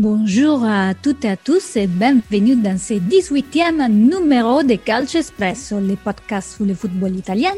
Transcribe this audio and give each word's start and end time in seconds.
Bonjour 0.00 0.64
à 0.64 0.94
toutes 0.94 1.26
et 1.26 1.28
à 1.28 1.36
tous 1.36 1.76
et 1.76 1.86
bienvenue 1.86 2.56
dans 2.56 2.78
ce 2.78 2.94
18e 2.94 3.86
numéro 3.90 4.62
de 4.62 4.76
Calcio 4.76 5.20
Espresso, 5.20 5.78
le 5.78 5.94
podcast 5.94 6.56
sur 6.56 6.64
le 6.64 6.72
football 6.72 7.14
italien 7.16 7.52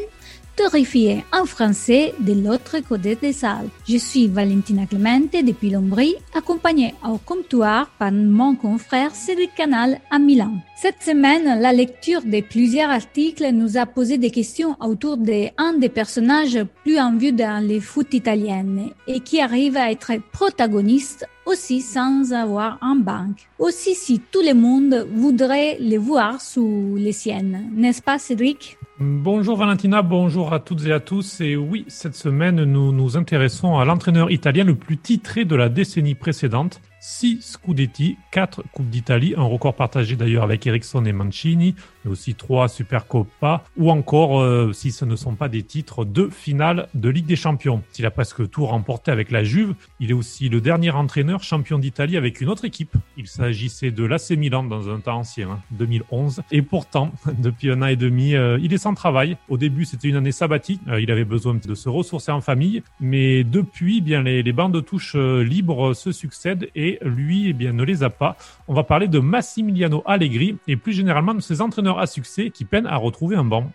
terrifié 0.57 1.23
en 1.31 1.45
français 1.45 2.13
de 2.19 2.33
l'autre 2.33 2.77
côté 2.87 3.15
des 3.15 3.31
salles. 3.33 3.69
Je 3.87 3.97
suis 3.97 4.27
Valentina 4.27 4.85
Clemente 4.85 5.31
depuis 5.31 5.69
Lombrie, 5.69 6.15
accompagnée 6.35 6.93
au 7.07 7.17
comptoir 7.17 7.89
par 7.97 8.11
mon 8.11 8.55
confrère 8.55 9.15
Cédric 9.15 9.55
Canal 9.55 9.99
à 10.11 10.19
Milan. 10.19 10.51
Cette 10.75 11.01
semaine, 11.01 11.61
la 11.61 11.71
lecture 11.71 12.21
de 12.23 12.41
plusieurs 12.41 12.89
articles 12.89 13.51
nous 13.51 13.77
a 13.77 13.85
posé 13.85 14.17
des 14.17 14.31
questions 14.31 14.75
autour 14.81 15.17
d'un 15.17 15.73
des 15.79 15.89
personnages 15.89 16.59
plus 16.83 16.99
en 16.99 17.15
vue 17.15 17.31
dans 17.31 17.65
les 17.65 17.79
foot 17.79 18.13
italiennes 18.13 18.89
et 19.07 19.21
qui 19.21 19.39
arrive 19.39 19.77
à 19.77 19.91
être 19.91 20.11
protagoniste 20.31 21.25
aussi 21.45 21.81
sans 21.81 22.33
avoir 22.33 22.77
un 22.81 22.95
banque. 22.95 23.47
Aussi 23.59 23.95
si 23.95 24.19
tout 24.19 24.41
le 24.41 24.53
monde 24.53 25.07
voudrait 25.13 25.77
les 25.79 25.97
voir 25.97 26.41
sous 26.41 26.95
les 26.97 27.11
siennes. 27.11 27.69
N'est-ce 27.75 28.01
pas 28.01 28.19
Cédric? 28.19 28.77
Bonjour 28.99 29.57
Valentina, 29.57 30.01
bonjour 30.01 30.53
à 30.53 30.59
toutes 30.59 30.85
et 30.85 30.91
à 30.91 30.99
tous. 30.99 31.41
Et 31.41 31.55
oui, 31.55 31.85
cette 31.87 32.15
semaine, 32.15 32.63
nous 32.63 32.91
nous 32.91 33.17
intéressons 33.17 33.77
à 33.77 33.85
l'entraîneur 33.85 34.31
italien 34.31 34.63
le 34.63 34.75
plus 34.75 34.97
titré 34.97 35.45
de 35.45 35.55
la 35.55 35.67
décennie 35.67 36.15
précédente, 36.15 36.79
6 37.05 37.41
Scudetti, 37.41 38.17
4 38.31 38.63
Coupes 38.71 38.89
d'Italie, 38.89 39.33
un 39.35 39.43
record 39.43 39.75
partagé 39.75 40.15
d'ailleurs 40.15 40.43
avec 40.43 40.65
Ericsson 40.65 41.03
et 41.03 41.11
Mancini, 41.11 41.75
mais 42.05 42.11
aussi 42.11 42.33
3 42.33 42.69
Supercoppa, 42.69 43.65
ou 43.75 43.91
encore, 43.91 44.39
euh, 44.39 44.71
si 44.71 44.93
ce 44.93 45.03
ne 45.03 45.17
sont 45.17 45.35
pas 45.35 45.49
des 45.49 45.63
titres, 45.63 46.05
2 46.05 46.29
finales 46.29 46.87
de 46.93 47.09
Ligue 47.09 47.25
des 47.25 47.35
Champions. 47.35 47.83
S'il 47.91 48.05
a 48.05 48.11
presque 48.11 48.49
tout 48.49 48.65
remporté 48.65 49.11
avec 49.11 49.31
la 49.31 49.43
Juve, 49.43 49.75
il 49.99 50.11
est 50.11 50.13
aussi 50.13 50.47
le 50.47 50.61
dernier 50.61 50.91
entraîneur 50.91 51.43
champion 51.43 51.77
d'Italie 51.77 52.15
avec 52.15 52.39
une 52.39 52.47
autre 52.47 52.63
équipe. 52.63 52.95
Il 53.17 53.27
s'agissait 53.27 53.91
de 53.91 54.05
l'AC 54.05 54.31
Milan 54.37 54.63
dans 54.63 54.89
un 54.89 55.01
temps 55.01 55.17
ancien, 55.17 55.61
2011. 55.71 56.39
Hein, 56.39 56.43
et 56.51 56.61
pourtant, 56.61 57.11
depuis 57.37 57.69
un 57.69 57.81
an 57.81 57.87
et 57.87 57.97
demi, 57.97 58.33
euh, 58.33 58.57
il 58.61 58.73
est 58.73 58.77
sans 58.77 58.93
travail. 58.93 59.35
Au 59.49 59.57
début, 59.57 59.83
c'était 59.83 60.07
une 60.07 60.15
année 60.15 60.31
sabbatique. 60.31 60.79
Euh, 60.87 61.01
il 61.01 61.11
avait 61.11 61.25
besoin 61.25 61.55
de 61.55 61.75
se 61.75 61.89
ressourcer 61.89 62.31
en 62.31 62.39
famille. 62.39 62.81
Mais 63.01 63.43
depuis, 63.43 63.97
eh 63.97 64.01
bien 64.01 64.23
les, 64.23 64.41
les 64.41 64.53
bancs 64.53 64.71
de 64.71 64.79
touche 64.79 65.17
libres 65.17 65.93
se 65.93 66.13
succèdent 66.13 66.69
et 66.75 66.92
lui, 67.01 67.49
eh 67.49 67.53
bien, 67.53 67.73
ne 67.73 67.83
les 67.83 68.03
a 68.03 68.09
pas. 68.09 68.37
On 68.67 68.73
va 68.73 68.83
parler 68.83 69.07
de 69.07 69.19
Massimiliano 69.19 70.03
Allegri 70.05 70.57
et 70.67 70.75
plus 70.75 70.93
généralement 70.93 71.33
de 71.33 71.41
ses 71.41 71.61
entraîneurs 71.61 71.99
à 71.99 72.07
succès 72.07 72.49
qui 72.49 72.65
peinent 72.65 72.87
à 72.87 72.97
retrouver 72.97 73.35
un 73.35 73.43
banc. 73.43 73.71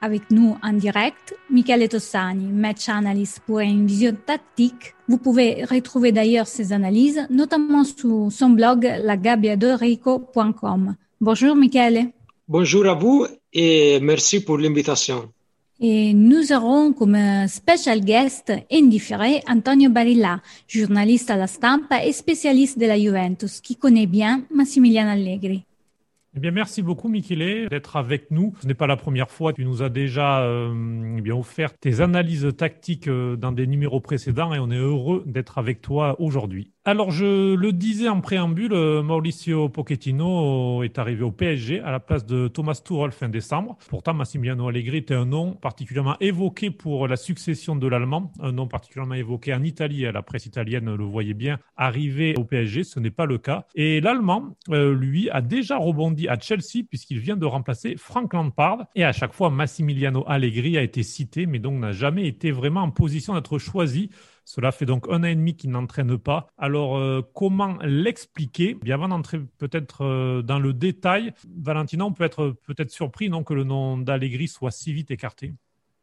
Avec 0.00 0.30
nous 0.30 0.56
en 0.62 0.72
direct, 0.74 1.34
Michele 1.50 1.88
Tossani, 1.88 2.52
match 2.52 2.88
analyst 2.90 3.40
pour 3.46 3.60
une 3.60 3.86
vision 3.86 4.14
tactique. 4.26 4.94
Vous 5.08 5.16
pouvez 5.16 5.64
retrouver 5.64 6.12
d'ailleurs 6.12 6.46
ses 6.46 6.72
analyses, 6.74 7.26
notamment 7.30 7.84
sur 7.84 8.30
son 8.30 8.50
blog 8.50 8.84
lagabbiadorico.com. 9.02 10.96
Bonjour 11.20 11.56
Michele. 11.56 12.10
Bonjour 12.46 12.86
à 12.86 12.92
vous 12.92 13.26
et 13.52 13.98
merci 14.00 14.44
pour 14.44 14.58
l'invitation. 14.58 15.32
Et 15.86 16.14
nous 16.14 16.50
aurons 16.50 16.94
comme 16.94 17.14
special 17.46 18.00
guest 18.00 18.50
indifféré 18.72 19.42
Antonio 19.46 19.90
Barilla, 19.90 20.40
journaliste 20.66 21.30
à 21.30 21.36
la 21.36 21.46
Stampa 21.46 22.02
et 22.06 22.12
spécialiste 22.12 22.78
de 22.78 22.86
la 22.86 22.98
Juventus, 22.98 23.60
qui 23.60 23.76
connaît 23.76 24.06
bien 24.06 24.44
Massimiliano 24.50 25.10
Allegri. 25.10 25.66
Eh 26.34 26.40
bien, 26.40 26.52
merci 26.52 26.80
beaucoup, 26.80 27.10
Michele, 27.10 27.68
d'être 27.68 27.96
avec 27.96 28.30
nous. 28.30 28.54
Ce 28.62 28.66
n'est 28.66 28.72
pas 28.72 28.86
la 28.86 28.96
première 28.96 29.30
fois. 29.30 29.52
Tu 29.52 29.66
nous 29.66 29.82
as 29.82 29.90
déjà 29.90 30.40
euh, 30.40 30.72
eh 31.18 31.20
bien 31.20 31.36
offert 31.36 31.76
tes 31.76 32.00
analyses 32.00 32.48
tactiques 32.56 33.08
euh, 33.08 33.36
dans 33.36 33.52
des 33.52 33.66
numéros 33.66 34.00
précédents 34.00 34.54
et 34.54 34.58
on 34.58 34.70
est 34.70 34.78
heureux 34.78 35.22
d'être 35.26 35.58
avec 35.58 35.82
toi 35.82 36.16
aujourd'hui. 36.18 36.70
Alors, 36.86 37.10
je 37.10 37.54
le 37.54 37.72
disais 37.72 38.10
en 38.10 38.20
préambule, 38.20 38.74
euh, 38.74 39.02
Mauricio 39.02 39.70
Pochettino 39.70 40.82
est 40.82 40.98
arrivé 40.98 41.22
au 41.22 41.32
PSG 41.32 41.80
à 41.80 41.90
la 41.90 41.98
place 41.98 42.26
de 42.26 42.46
Thomas 42.46 42.78
Tuchel 42.84 43.10
fin 43.10 43.30
décembre. 43.30 43.78
Pourtant, 43.88 44.12
Massimiliano 44.12 44.68
Allegri 44.68 44.98
était 44.98 45.14
un 45.14 45.24
nom 45.24 45.54
particulièrement 45.54 46.18
évoqué 46.20 46.70
pour 46.70 47.08
la 47.08 47.16
succession 47.16 47.74
de 47.74 47.86
l'Allemand, 47.86 48.32
un 48.38 48.52
nom 48.52 48.68
particulièrement 48.68 49.14
évoqué 49.14 49.54
en 49.54 49.62
Italie. 49.62 50.02
La 50.02 50.20
presse 50.20 50.44
italienne 50.44 50.94
le 50.94 51.04
voyait 51.04 51.32
bien 51.32 51.58
arriver 51.78 52.34
au 52.36 52.44
PSG. 52.44 52.84
Ce 52.84 53.00
n'est 53.00 53.10
pas 53.10 53.24
le 53.24 53.38
cas. 53.38 53.64
Et 53.74 54.02
l'Allemand, 54.02 54.54
euh, 54.68 54.94
lui, 54.94 55.30
a 55.30 55.40
déjà 55.40 55.78
rebondi 55.78 56.28
à 56.28 56.38
Chelsea 56.38 56.84
puisqu'il 56.86 57.18
vient 57.18 57.38
de 57.38 57.46
remplacer 57.46 57.94
Frank 57.96 58.34
Lampard. 58.34 58.88
Et 58.94 59.04
à 59.04 59.12
chaque 59.12 59.32
fois, 59.32 59.48
Massimiliano 59.48 60.22
Allegri 60.26 60.76
a 60.76 60.82
été 60.82 61.02
cité, 61.02 61.46
mais 61.46 61.60
donc 61.60 61.80
n'a 61.80 61.92
jamais 61.92 62.28
été 62.28 62.50
vraiment 62.50 62.82
en 62.82 62.90
position 62.90 63.32
d'être 63.32 63.56
choisi 63.56 64.10
cela 64.44 64.72
fait 64.72 64.86
donc 64.86 65.06
un 65.08 65.20
an 65.20 65.24
et 65.24 65.34
demi 65.34 65.56
qu'il 65.56 65.70
n'entraîne 65.70 66.18
pas. 66.18 66.48
Alors, 66.58 66.96
euh, 66.96 67.22
comment 67.34 67.78
l'expliquer? 67.82 68.74
Bien 68.74 68.94
avant 68.94 69.08
d'entrer 69.08 69.40
peut-être 69.58 70.04
euh, 70.04 70.42
dans 70.42 70.58
le 70.58 70.72
détail, 70.72 71.32
Valentina, 71.56 72.04
on 72.04 72.12
peut 72.12 72.24
être 72.24 72.56
peut-être 72.66 72.90
surpris 72.90 73.28
non, 73.28 73.42
que 73.42 73.54
le 73.54 73.64
nom 73.64 73.98
d'Allegri 73.98 74.48
soit 74.48 74.70
si 74.70 74.92
vite 74.92 75.10
écarté. 75.10 75.54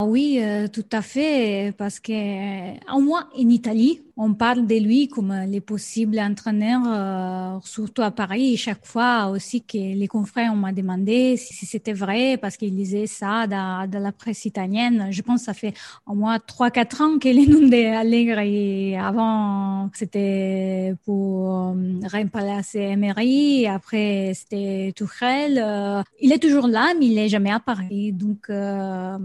Oui, 0.04 0.40
euh, 0.42 0.68
tout 0.68 0.86
à 0.92 1.02
fait, 1.02 1.74
parce 1.78 2.00
que 2.00 2.12
au 2.96 3.00
moins 3.00 3.28
en 3.36 3.50
Italie, 3.50 4.02
on 4.18 4.34
parle 4.34 4.68
de 4.68 4.76
lui 4.76 5.08
comme 5.08 5.34
les 5.48 5.62
possibles 5.62 6.20
entraîneurs, 6.20 6.84
euh, 6.86 7.60
surtout 7.64 8.04
à 8.04 8.12
Paris. 8.12 8.54
Et 8.54 8.58
chaque 8.58 8.86
fois 8.86 9.28
aussi 9.28 9.62
que 9.62 9.78
les 9.78 10.08
confrères 10.08 10.54
m'ont 10.54 10.72
demandé 10.72 11.38
si 11.38 11.66
c'était 11.66 11.94
vrai, 11.94 12.38
parce 12.38 12.58
qu'ils 12.58 12.76
disaient 12.76 13.08
ça 13.08 13.48
dans, 13.48 13.90
la 13.92 14.12
presse 14.12 14.46
italienne. 14.46 15.08
Je 15.10 15.22
pense 15.22 15.42
que 15.42 15.46
ça 15.46 15.54
fait 15.54 15.74
au 16.06 16.14
moins 16.14 16.38
trois, 16.40 16.70
quatre 16.70 17.02
ans 17.02 17.18
que 17.18 17.30
les 17.30 17.48
noms 17.48 17.68
d'Allegri, 17.68 18.96
avant, 18.96 19.90
c'était 19.94 20.94
pour 21.06 21.50
euh, 21.50 21.74
remplacer 22.12 22.80
Emery, 22.80 23.66
après 23.68 24.34
c'était 24.36 24.94
Tuchel. 24.96 25.60
Euh, 25.64 26.04
il 26.20 26.32
est 26.32 26.40
toujours 26.40 26.68
là, 26.68 26.94
mais 26.98 27.08
il 27.08 27.16
n'est 27.16 27.30
jamais 27.30 27.52
à 27.52 27.60
Paris. 27.60 28.12
Donc, 28.12 28.50
euh, 28.50 29.18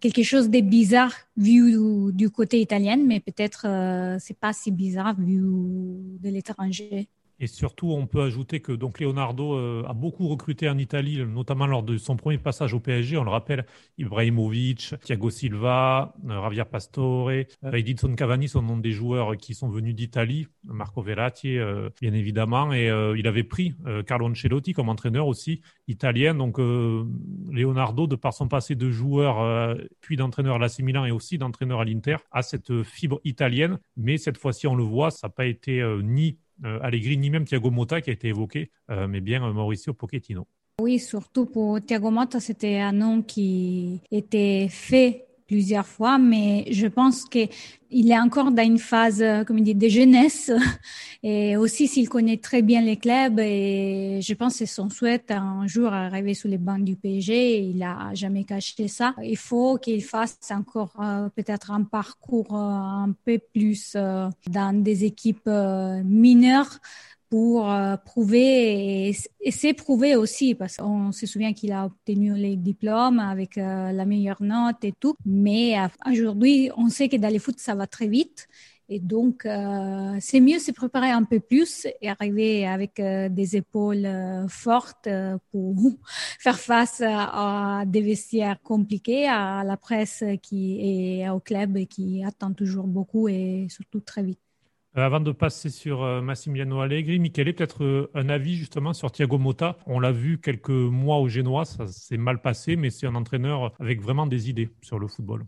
quelque 0.00 0.22
chose 0.22 0.50
de 0.50 0.60
bizarre 0.60 1.14
vu 1.36 1.76
du, 2.12 2.30
côté 2.30 2.60
italien, 2.60 2.96
mais 2.96 3.20
peut-être 3.20 3.66
euh, 3.66 4.16
c'est 4.20 4.38
pas 4.38 4.52
si 4.52 4.70
bizarre 4.70 5.14
vu 5.18 5.38
de 5.38 6.28
l'étranger. 6.28 7.08
Et 7.40 7.46
surtout, 7.46 7.90
on 7.92 8.06
peut 8.06 8.22
ajouter 8.22 8.60
que 8.60 8.72
donc 8.72 9.00
Leonardo 9.00 9.54
euh, 9.54 9.82
a 9.88 9.92
beaucoup 9.92 10.28
recruté 10.28 10.68
en 10.68 10.78
Italie, 10.78 11.24
notamment 11.26 11.66
lors 11.66 11.82
de 11.82 11.96
son 11.96 12.16
premier 12.16 12.38
passage 12.38 12.74
au 12.74 12.80
PSG. 12.80 13.16
On 13.16 13.24
le 13.24 13.30
rappelle, 13.30 13.66
Ibrahimovic, 13.98 14.94
Thiago 15.02 15.30
Silva, 15.30 16.14
euh, 16.28 16.42
Javier 16.42 16.64
Pastore, 16.64 17.30
euh, 17.30 17.44
Edinson 17.72 18.14
Cavani 18.14 18.48
sont 18.48 18.76
des 18.76 18.92
joueurs 18.92 19.36
qui 19.36 19.54
sont 19.54 19.68
venus 19.68 19.94
d'Italie. 19.94 20.46
Marco 20.64 21.02
Verratti, 21.02 21.58
bien 22.00 22.14
évidemment, 22.14 22.72
et 22.72 22.86
il 23.16 23.26
avait 23.26 23.44
pris 23.44 23.74
Carlo 24.06 24.28
Ancelotti 24.28 24.72
comme 24.72 24.88
entraîneur 24.88 25.26
aussi 25.26 25.60
italien. 25.88 26.34
Donc 26.34 26.58
Leonardo, 26.58 28.06
de 28.06 28.16
par 28.16 28.32
son 28.32 28.48
passé 28.48 28.74
de 28.74 28.90
joueur, 28.90 29.76
puis 30.00 30.16
d'entraîneur 30.16 30.56
à 30.56 30.58
l'AC 30.58 30.78
Milan 30.80 31.04
et 31.04 31.10
aussi 31.10 31.36
d'entraîneur 31.36 31.80
à 31.80 31.84
l'Inter, 31.84 32.16
a 32.32 32.42
cette 32.42 32.82
fibre 32.82 33.20
italienne. 33.24 33.78
Mais 33.96 34.16
cette 34.16 34.38
fois-ci, 34.38 34.66
on 34.66 34.74
le 34.74 34.84
voit, 34.84 35.10
ça 35.10 35.28
n'a 35.28 35.32
pas 35.32 35.46
été 35.46 35.82
ni 36.02 36.38
Allegri, 36.62 37.16
ni 37.16 37.30
même 37.30 37.44
Thiago 37.44 37.70
Motta 37.70 38.00
qui 38.00 38.10
a 38.10 38.12
été 38.12 38.28
évoqué, 38.28 38.70
euh, 38.90 39.08
mais 39.08 39.20
bien 39.20 39.40
Mauricio 39.52 39.94
Pochettino. 39.94 40.46
Oui, 40.80 40.98
surtout 40.98 41.46
pour 41.46 41.80
Thiago 41.84 42.10
Motta, 42.10 42.40
c'était 42.40 42.78
un 42.78 42.92
nom 42.92 43.22
qui 43.22 44.00
était 44.10 44.68
fait 44.68 45.26
plusieurs 45.54 45.86
fois, 45.86 46.18
mais 46.18 46.64
je 46.72 46.88
pense 46.88 47.24
qu'il 47.26 48.10
est 48.10 48.18
encore 48.18 48.50
dans 48.50 48.64
une 48.64 48.80
phase, 48.80 49.24
comme 49.46 49.58
il 49.58 49.62
dit, 49.62 49.76
de 49.76 49.86
jeunesse. 49.86 50.50
Et 51.22 51.56
aussi, 51.56 51.86
s'il 51.86 52.08
connaît 52.08 52.38
très 52.38 52.60
bien 52.60 52.80
les 52.82 52.96
clubs, 52.96 53.38
et 53.38 54.18
je 54.20 54.34
pense 54.34 54.58
que 54.58 54.66
son 54.66 54.90
souhait 54.90 55.24
un 55.30 55.66
jour 55.68 55.92
arriver 55.92 56.34
sous 56.34 56.48
les 56.48 56.58
bancs 56.58 56.84
du 56.84 56.96
PSG. 56.96 57.60
Il 57.60 57.82
a 57.84 58.12
jamais 58.14 58.42
caché 58.42 58.88
ça. 58.88 59.14
Il 59.22 59.36
faut 59.36 59.78
qu'il 59.78 60.02
fasse 60.02 60.36
encore 60.50 60.92
euh, 61.00 61.28
peut-être 61.30 61.70
un 61.70 61.84
parcours 61.84 62.54
euh, 62.54 63.06
un 63.06 63.14
peu 63.24 63.38
plus 63.38 63.92
euh, 63.94 64.28
dans 64.50 64.82
des 64.82 65.04
équipes 65.04 65.48
mineures 66.04 66.80
pour 67.30 67.70
euh, 67.70 67.96
prouver 67.96 69.08
et, 69.08 69.50
c'est 69.50 69.74
prouvé 69.74 70.16
aussi 70.16 70.54
parce 70.54 70.76
qu'on 70.76 71.12
se 71.12 71.26
souvient 71.26 71.52
qu'il 71.52 71.72
a 71.72 71.86
obtenu 71.86 72.34
les 72.34 72.56
diplômes 72.56 73.18
avec 73.18 73.58
euh, 73.58 73.92
la 73.92 74.04
meilleure 74.04 74.42
note 74.42 74.84
et 74.84 74.92
tout. 74.92 75.16
Mais 75.24 75.78
euh, 75.78 75.88
aujourd'hui, 76.10 76.70
on 76.76 76.88
sait 76.88 77.08
que 77.08 77.16
dans 77.16 77.28
les 77.28 77.38
foot, 77.38 77.58
ça 77.58 77.74
va 77.74 77.86
très 77.86 78.08
vite. 78.08 78.48
Et 78.90 79.00
donc, 79.00 79.48
c'est 80.20 80.40
mieux 80.40 80.58
se 80.58 80.70
préparer 80.70 81.10
un 81.10 81.22
peu 81.22 81.40
plus 81.40 81.86
et 82.02 82.10
arriver 82.10 82.66
avec 82.66 83.00
des 83.00 83.56
épaules 83.56 84.06
fortes 84.50 85.08
pour 85.50 85.74
faire 86.38 86.58
face 86.60 87.00
à, 87.00 87.78
à, 87.78 87.86
des 87.86 88.02
vestiaires 88.02 88.60
compliqués, 88.62 89.26
à 89.26 89.64
la 89.64 89.78
presse 89.78 90.22
qui 90.42 91.18
est 91.22 91.28
au 91.30 91.40
club 91.40 91.86
qui 91.86 92.22
attend 92.24 92.52
toujours 92.52 92.86
beaucoup 92.86 93.26
et 93.26 93.68
surtout 93.70 94.00
très 94.00 94.22
vite. 94.22 94.43
Euh, 94.96 95.00
avant 95.00 95.18
de 95.20 95.32
passer 95.32 95.70
sur 95.70 96.04
euh, 96.04 96.20
Massimiliano 96.20 96.80
Allegri, 96.80 97.18
Michele, 97.18 97.52
peut-être 97.52 97.82
euh, 97.82 98.10
un 98.14 98.28
avis 98.28 98.54
justement 98.54 98.92
sur 98.92 99.10
Thiago 99.10 99.38
Motta. 99.38 99.76
On 99.86 99.98
l'a 99.98 100.12
vu 100.12 100.40
quelques 100.40 100.68
mois 100.70 101.18
au 101.18 101.28
Génois, 101.28 101.64
ça 101.64 101.88
s'est 101.88 102.16
mal 102.16 102.40
passé, 102.40 102.76
mais 102.76 102.90
c'est 102.90 103.06
un 103.08 103.16
entraîneur 103.16 103.72
avec 103.80 104.00
vraiment 104.00 104.26
des 104.26 104.50
idées 104.50 104.70
sur 104.82 105.00
le 105.00 105.08
football. 105.08 105.44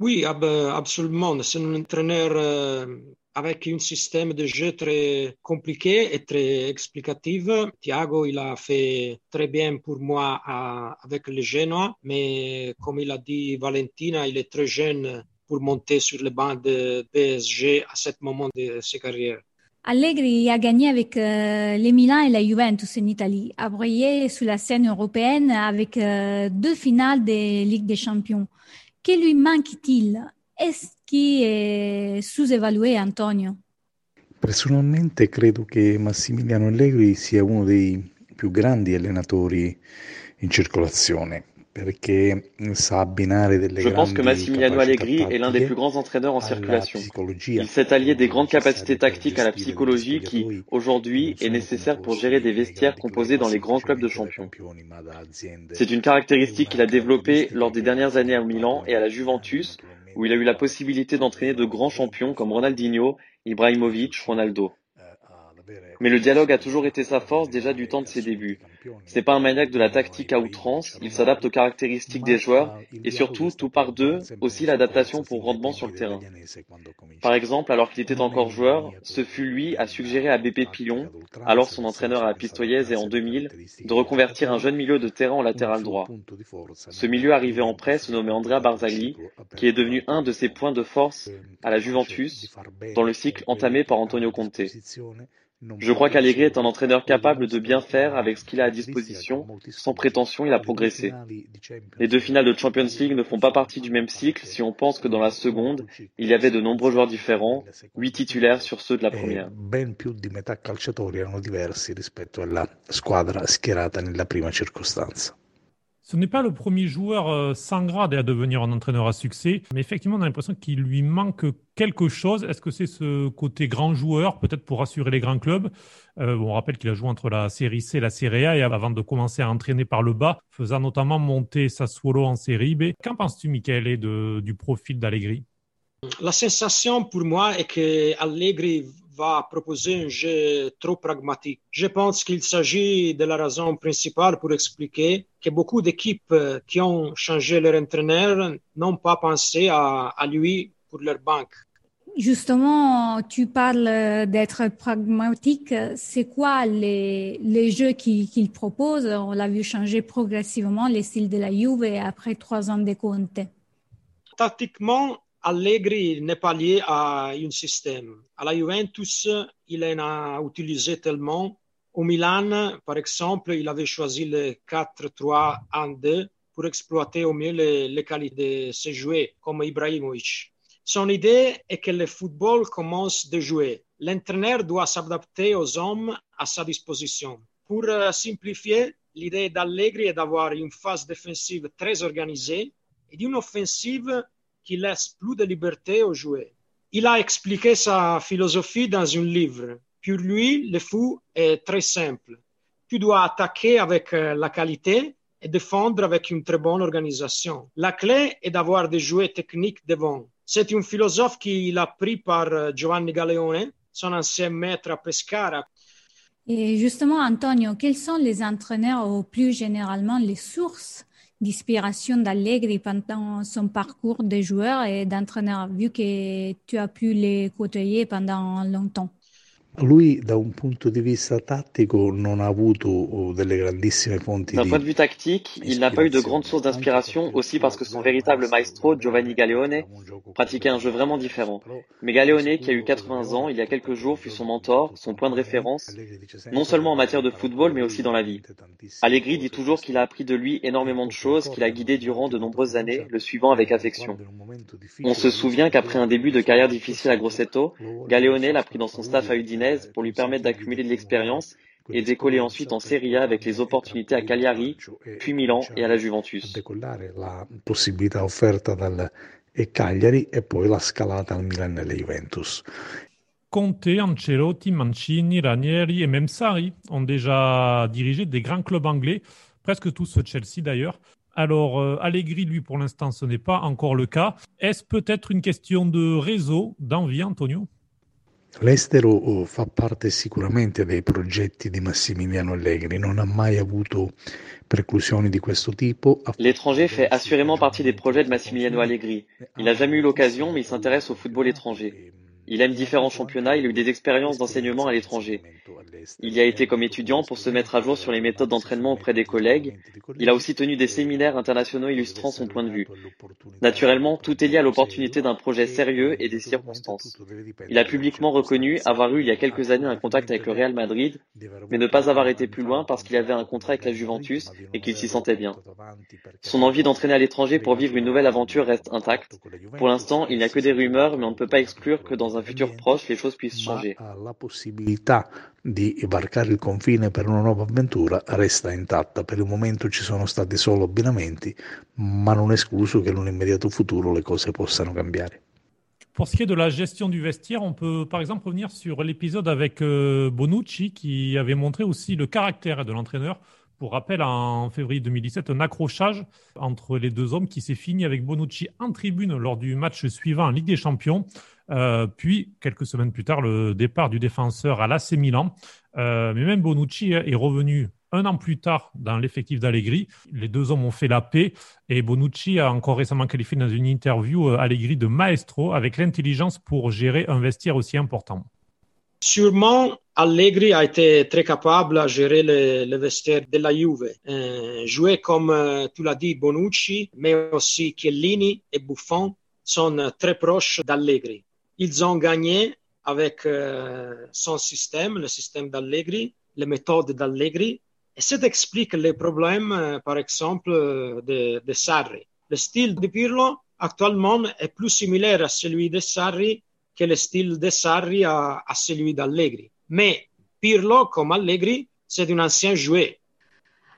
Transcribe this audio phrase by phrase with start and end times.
[0.00, 1.40] Oui, absolument.
[1.42, 2.88] C'est un entraîneur
[3.34, 7.44] avec un système de jeu très compliqué et très explicatif.
[7.82, 10.40] Thiago, il a fait très bien pour moi
[11.04, 15.98] avec le Genoa, mais comme il a dit Valentina, il est très jeune pour monter
[15.98, 19.40] sur le banc de PSG à ce moment de sa carrière.
[19.82, 24.46] Allegri a gagné avec euh, les Milan et la Juventus en Italie, a brillé sur
[24.46, 28.46] la scène européenne avec euh, deux finales des Ligues des Champions.
[29.02, 30.22] Que lui manque-t-il?
[30.56, 33.56] Est-ce qu'il est sous-évalué, Antonio?
[34.38, 38.00] Personalmente credo che Massimiliano Allegri sia uno dei
[38.36, 39.76] più grandi allenatori
[40.42, 41.49] in circolazione.
[41.76, 41.92] Je
[43.90, 46.98] pense que Massimiliano Allegri est l'un des plus grands entraîneurs en circulation.
[47.46, 52.14] Il s'est allié des grandes capacités tactiques à la psychologie qui, aujourd'hui, est nécessaire pour
[52.14, 54.50] gérer des vestiaires composés dans les grands clubs de champions.
[55.72, 59.08] C'est une caractéristique qu'il a développée lors des dernières années à Milan et à la
[59.08, 59.76] Juventus,
[60.16, 64.72] où il a eu la possibilité d'entraîner de grands champions comme Ronaldinho, Ibrahimovic, Ronaldo.
[66.00, 68.58] Mais le dialogue a toujours été sa force déjà du temps de ses débuts.
[69.06, 72.38] Ce n'est pas un maniaque de la tactique à outrance, il s'adapte aux caractéristiques des
[72.38, 76.20] joueurs et surtout, tout par deux, aussi l'adaptation pour rendement sur le terrain.
[77.20, 81.10] Par exemple, alors qu'il était encore joueur, ce fut lui à suggérer à Bépé Pilon,
[81.44, 83.50] alors son entraîneur à la Pistoiese et en 2000,
[83.84, 86.08] de reconvertir un jeune milieu de terrain en latéral droit.
[86.74, 89.16] Ce milieu arrivé en prêt se nommait Andrea Barzagli,
[89.56, 91.30] qui est devenu un de ses points de force
[91.62, 92.54] à la Juventus,
[92.94, 94.62] dans le cycle entamé par Antonio Conte.
[95.78, 98.70] Je crois qu'Allegri est un entraîneur capable de bien faire avec ce qu'il a à
[98.70, 99.46] disposition.
[99.68, 101.12] Sans prétention, il a progressé.
[101.98, 104.72] Les deux finales de Champions League ne font pas partie du même cycle si on
[104.72, 105.86] pense que dans la seconde,
[106.16, 107.64] il y avait de nombreux joueurs différents,
[107.96, 109.50] huit titulaires sur ceux de la première.
[109.50, 115.36] Ben più di metà calciatori erano diversi rispetto alla squadra schierata nella prima circostanza.
[116.10, 119.62] Ce n'est pas le premier joueur euh, sans grade à devenir un entraîneur à succès,
[119.72, 121.46] mais effectivement, on a l'impression qu'il lui manque
[121.76, 122.42] quelque chose.
[122.42, 125.70] Est-ce que c'est ce côté grand joueur, peut-être pour assurer les grands clubs?
[126.18, 128.62] Euh, On rappelle qu'il a joué entre la Série C et la Série A, et
[128.62, 132.90] avant de commencer à entraîner par le bas, faisant notamment monter Sassuolo en Série B.
[133.04, 133.96] Qu'en penses-tu, Michael,
[134.42, 135.44] du profil d'Allegri?
[136.20, 138.84] La sensation pour moi est que Allegri
[139.22, 141.60] va proposer un jeu trop pragmatique.
[141.70, 145.10] Je pense qu'il s'agit de la raison principale pour expliquer
[145.42, 146.34] que beaucoup d'équipes
[146.66, 148.34] qui ont changé leur entraîneur
[148.80, 151.54] n'ont pas pensé à, lui pour leur banque.
[152.16, 155.72] Justement, tu parles d'être pragmatique.
[155.96, 161.38] C'est quoi les, les jeux qu'il propose On l'a vu changer progressivement les styles de
[161.38, 163.40] la Juve après trois ans de Conte.
[164.36, 168.22] Tactiquement, Allegri n'est pas lié à un système.
[168.36, 169.28] À la Juventus,
[169.68, 171.58] il en a utilisé tellement.
[171.94, 178.66] Au Milan, par exemple, il avait choisi le 4-3-1-2 pour exploiter au mieux les, qualités
[178.68, 180.52] de ses joueurs, comme Ibrahimovic.
[180.84, 183.84] Son idée est que le football commence de jouer.
[183.98, 187.40] L'entraîneur doit s'adapter aux hommes à sa disposition.
[187.66, 192.72] Pour euh, simplifier, l'idée d'Allegri est d'avoir une phase défensive très organisée
[193.10, 194.24] et d'une offensive
[194.76, 196.52] laisse plus de liberté aux joueurs.
[196.92, 199.78] Il a expliqué sa philosophie dans un livre.
[200.04, 202.40] Pour lui, le fou est très simple.
[202.88, 207.70] Tu dois attaquer avec euh, la qualité et défendre avec une très bonne organisation.
[207.76, 210.28] La clé est d'avoir des joueurs techniques devant.
[210.44, 215.64] C'est un philosophe qu'il a pris par euh, Giovanni Galeone, son ancien maître à Pescara.
[216.46, 221.06] Et justement, Antonio, quels sont les entraîneurs ou plus généralement les sources
[221.40, 227.50] d'inspiration d'Allegri pendant son parcours de joueur et d'entraîneur, vu que tu as pu les
[227.56, 229.10] côtoyer pendant longtemps
[229.78, 234.66] Lui, da un punto di vista tattico, non ha avuto oh, delle grandissime fonti D'un
[234.66, 237.84] point de vue tactique, il n'a pas eu de grandes sources d'inspiration, aussi parce que
[237.84, 239.84] son véritable maestro, Giovanni Galeone,
[240.34, 241.62] pratiquait un jeu vraiment différent.
[242.02, 244.92] Mais Galeone, qui a eu 80 ans, il y a quelques jours, fut son mentor,
[244.96, 245.96] son point de référence,
[246.50, 248.42] non seulement en matière de football, mais aussi dans la vie.
[249.02, 252.28] Allegri dit toujours qu'il a appris de lui énormément de choses, qu'il a guidé durant
[252.28, 254.18] de nombreuses années, le suivant avec affection.
[255.04, 257.72] On se souvient qu'après un début de carrière difficile à Grosseto,
[258.08, 259.59] Galeone l'a pris dans son staff à Udine
[259.92, 261.56] pour lui permettre d'accumuler de l'expérience
[261.92, 264.76] et d'écoller ensuite en Serie A avec les opportunités à Cagliari,
[265.18, 266.52] puis Milan et à la Juventus.
[267.16, 269.10] La possibilità offerta dal
[269.72, 272.62] Cagliari e poi la scalata al Milan e Juventus.
[273.48, 279.22] Conte, Ancelotti, Mancini, Ranieri et même Sarri ont déjà dirigé des grands clubs anglais,
[279.64, 281.00] presque tous Chelsea d'ailleurs.
[281.34, 284.36] Alors, euh, Allegri, lui, pour l'instant, ce n'est pas encore le cas.
[284.60, 287.66] Est-ce peut-être une question de réseau, d'envie, Antonio?
[288.58, 294.10] L'estero oh, fa parte sicuramente dei progetti di Massimiliano Allegri, non ha mai avuto
[294.66, 296.20] preclusioni di questo tipo.
[296.36, 299.24] L'étranger fait assurément partie des projets de Massimiliano Allegri.
[299.56, 302.12] Il n'a jamais eu l'occasion, mais il s'intéresse au football étranger.
[302.52, 305.40] Il aime différents championnats, il a eu des expériences d'enseignement à l'étranger.
[306.18, 308.92] Il y a été comme étudiant pour se mettre à jour sur les méthodes d'entraînement
[308.92, 309.78] auprès des collègues.
[310.18, 312.88] Il a aussi tenu des séminaires internationaux illustrant son point de vue.
[313.62, 317.16] Naturellement, tout est lié à l'opportunité d'un projet sérieux et des circonstances.
[317.68, 320.52] Il a publiquement reconnu avoir eu il y a quelques années un contact avec le
[320.52, 321.20] Real Madrid,
[321.70, 324.50] mais ne pas avoir été plus loin parce qu'il avait un contrat avec la Juventus
[324.74, 325.54] et qu'il s'y sentait bien.
[326.42, 329.38] Son envie d'entraîner à l'étranger pour vivre une nouvelle aventure reste intacte.
[329.78, 332.16] Pour l'instant, il n'y a que des rumeurs, mais on ne peut pas exclure que
[332.16, 333.96] dans un futur proche, les choses puissent changer.
[334.22, 335.28] La possibilità
[335.60, 339.24] di varcare il confine per una nuova avventura resta intatta.
[339.24, 341.54] Per il momento ci sono stati solo abbinamenti,
[341.94, 345.42] ma non è escluso che in un immediato futuro le cose possano cambiare.
[346.12, 349.02] Pour ce qui est de la gestion du vestiaire, on peut par exemple revenir sur
[349.04, 353.40] l'épisode avec euh, Bonucci qui avait montré aussi le caractère de l'entraîneur.
[353.78, 358.26] Pour rappel, en février 2017, un accrochage entre les deux hommes qui s'est fini avec
[358.26, 361.24] Bonucci en tribune lors du match suivant en Ligue des Champions.
[361.70, 365.54] Euh, puis, quelques semaines plus tard, le départ du défenseur à l'AC Milan.
[365.96, 370.08] Euh, mais même Bonucci est revenu un an plus tard dans l'effectif d'Allegri.
[370.32, 371.52] Les deux hommes ont fait la paix
[371.88, 376.58] et Bonucci a encore récemment qualifié dans une interview euh, Allegri de maestro avec l'intelligence
[376.58, 378.44] pour gérer un vestiaire aussi important.
[379.22, 384.10] Sûrement, Allegri a été très capable à gérer le, vestiaire de la Juve.
[384.26, 385.54] Euh, jouer comme
[385.94, 391.44] tu l'as dit, Bonucci, mais aussi Chiellini et Buffon sont très proches d'Allegri.
[391.82, 397.80] Ils ont gagné avec euh, son système, le système d'Allegri, les méthodes d'Allegri.
[398.18, 402.26] Et ça explique les problèmes, euh, par exemple, de, de Sarri.
[402.50, 406.62] Le style de Pirlo actuellement est plus similaire à celui de Sarri
[406.94, 409.70] que le style de Sarri à, à celui d'Allegri.
[409.88, 410.28] Mais
[410.60, 413.08] Pirlo, comme Allegri, c'est un ancien joueur.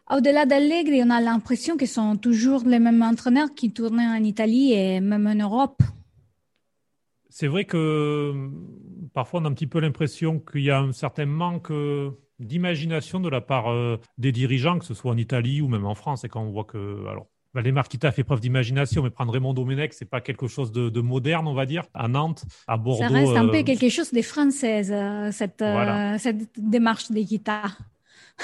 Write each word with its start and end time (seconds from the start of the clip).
Au-delà 0.09 0.47
d'Allegri, 0.47 1.03
on 1.03 1.11
a 1.11 1.21
l'impression 1.21 1.77
ce 1.81 1.87
sont 1.87 2.15
toujours 2.17 2.63
les 2.65 2.79
mêmes 2.79 3.03
entraîneurs 3.03 3.53
qui 3.57 3.73
tournaient 3.73 4.07
en 4.07 4.23
Italie 4.23 4.73
et 4.73 5.01
même 5.01 5.27
en 5.27 5.35
Europe. 5.35 5.83
C'est 7.35 7.47
vrai 7.47 7.65
que 7.65 8.51
parfois 9.15 9.41
on 9.41 9.47
a 9.47 9.49
un 9.49 9.55
petit 9.55 9.67
peu 9.67 9.81
l'impression 9.81 10.39
qu'il 10.39 10.61
y 10.61 10.71
a 10.71 10.79
un 10.79 10.93
certain 10.93 11.25
manque 11.25 11.71
euh, 11.71 12.11
d'imagination 12.39 13.21
de 13.21 13.31
la 13.31 13.41
part 13.41 13.71
euh, 13.71 13.99
des 14.19 14.33
dirigeants, 14.33 14.79
que 14.79 14.85
ce 14.85 14.93
soit 14.93 15.11
en 15.11 15.17
Italie 15.17 15.63
ou 15.63 15.69
même 15.69 15.87
en 15.87 15.95
France, 15.95 16.25
et 16.25 16.29
quand 16.29 16.43
on 16.43 16.51
voit 16.51 16.65
que 16.65 17.07
alors 17.09 17.29
Valdemar 17.55 17.89
Kita 17.89 18.09
a 18.09 18.13
fait 18.13 18.23
preuve 18.23 18.41
d'imagination, 18.41 19.03
mais 19.03 19.11
prendre 19.11 19.33
Raymond 19.33 19.55
Domenech, 19.55 19.95
c'est 19.95 20.09
pas 20.09 20.21
quelque 20.21 20.47
chose 20.47 20.73
de, 20.73 21.01
moderne, 21.01 21.47
on 21.47 21.55
va 21.55 21.67
dire. 21.67 21.85
À 21.95 22.09
Nantes, 22.09 22.45
à 22.67 22.77
Bordeaux. 22.77 23.03
Ça 23.03 23.09
reste 23.09 23.37
un 23.37 23.49
peu 23.49 23.59
euh, 23.59 23.63
quelque 23.63 23.89
chose 23.89 24.11
des 24.11 24.23
Françaises, 24.23 24.95
cette, 25.33 25.63
euh, 25.63 26.17
cette 26.19 26.49
démarche 26.59 27.11
d'Equita. 27.11 27.65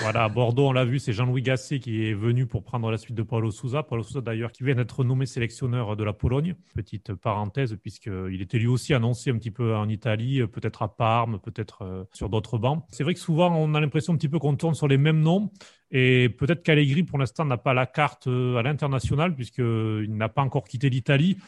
Voilà, 0.01 0.25
à 0.25 0.29
Bordeaux, 0.29 0.69
on 0.69 0.73
l'a 0.73 0.85
vu, 0.85 0.99
c'est 0.99 1.13
Jean-Louis 1.13 1.43
Gasset 1.43 1.81
qui 1.81 2.07
est 2.07 2.15
venu 2.15 2.47
pour 2.47 2.63
prendre 2.63 2.91
la 2.91 2.99
suite 2.99 3.17
de 3.17 3.23
Paulo 3.23 3.51
Souza. 3.51 3.83
Paulo 3.83 4.03
Souza, 4.03 4.21
d'ailleurs, 4.21 4.53
qui 4.53 4.63
vient 4.63 4.77
d'être 4.77 5.03
nommé 5.03 5.27
sélectionneur 5.27 5.97
de 5.97 6.05
la 6.05 6.13
Pologne. 6.13 6.55
Petite 6.75 7.15
parenthèse, 7.15 7.77
puisqu'il 7.83 8.41
était 8.41 8.59
lui 8.59 8.69
aussi 8.69 8.95
annoncé 8.95 9.31
un 9.31 9.39
petit 9.39 9.51
peu 9.51 9.75
en 9.75 9.89
Italie, 9.89 10.47
peut-être 10.47 10.83
à 10.83 10.89
Parme, 10.89 11.41
peut-être 11.41 12.07
sur 12.13 12.29
d'autres 12.29 12.59
bancs. 12.59 12.85
C'est 12.91 13.03
vrai 13.03 13.15
que 13.15 13.21
souvent, 13.21 13.55
on 13.57 13.75
a 13.75 13.81
l'impression 13.81 14.13
un 14.13 14.17
petit 14.17 14.29
peu 14.29 14.39
qu'on 14.39 14.57
tourne 14.57 14.75
sur 14.75 14.89
les 14.89 14.99
mêmes 14.99 15.21
noms. 15.21 15.51
Et 15.91 16.29
peut-être 16.29 16.63
qu'Allegri, 16.63 17.03
pour 17.03 17.19
l'instant, 17.19 17.45
n'a 17.45 17.57
pas 17.57 17.75
la 17.75 17.87
carte 17.87 18.27
euh, 18.27 18.57
à 18.57 18.63
l'international, 18.63 19.35
puisqu'il 19.35 20.15
n'a 20.15 20.29
pas 20.29 20.43
encore 20.43 20.65
quitté 20.65 20.91
l'Italie. 20.91 21.39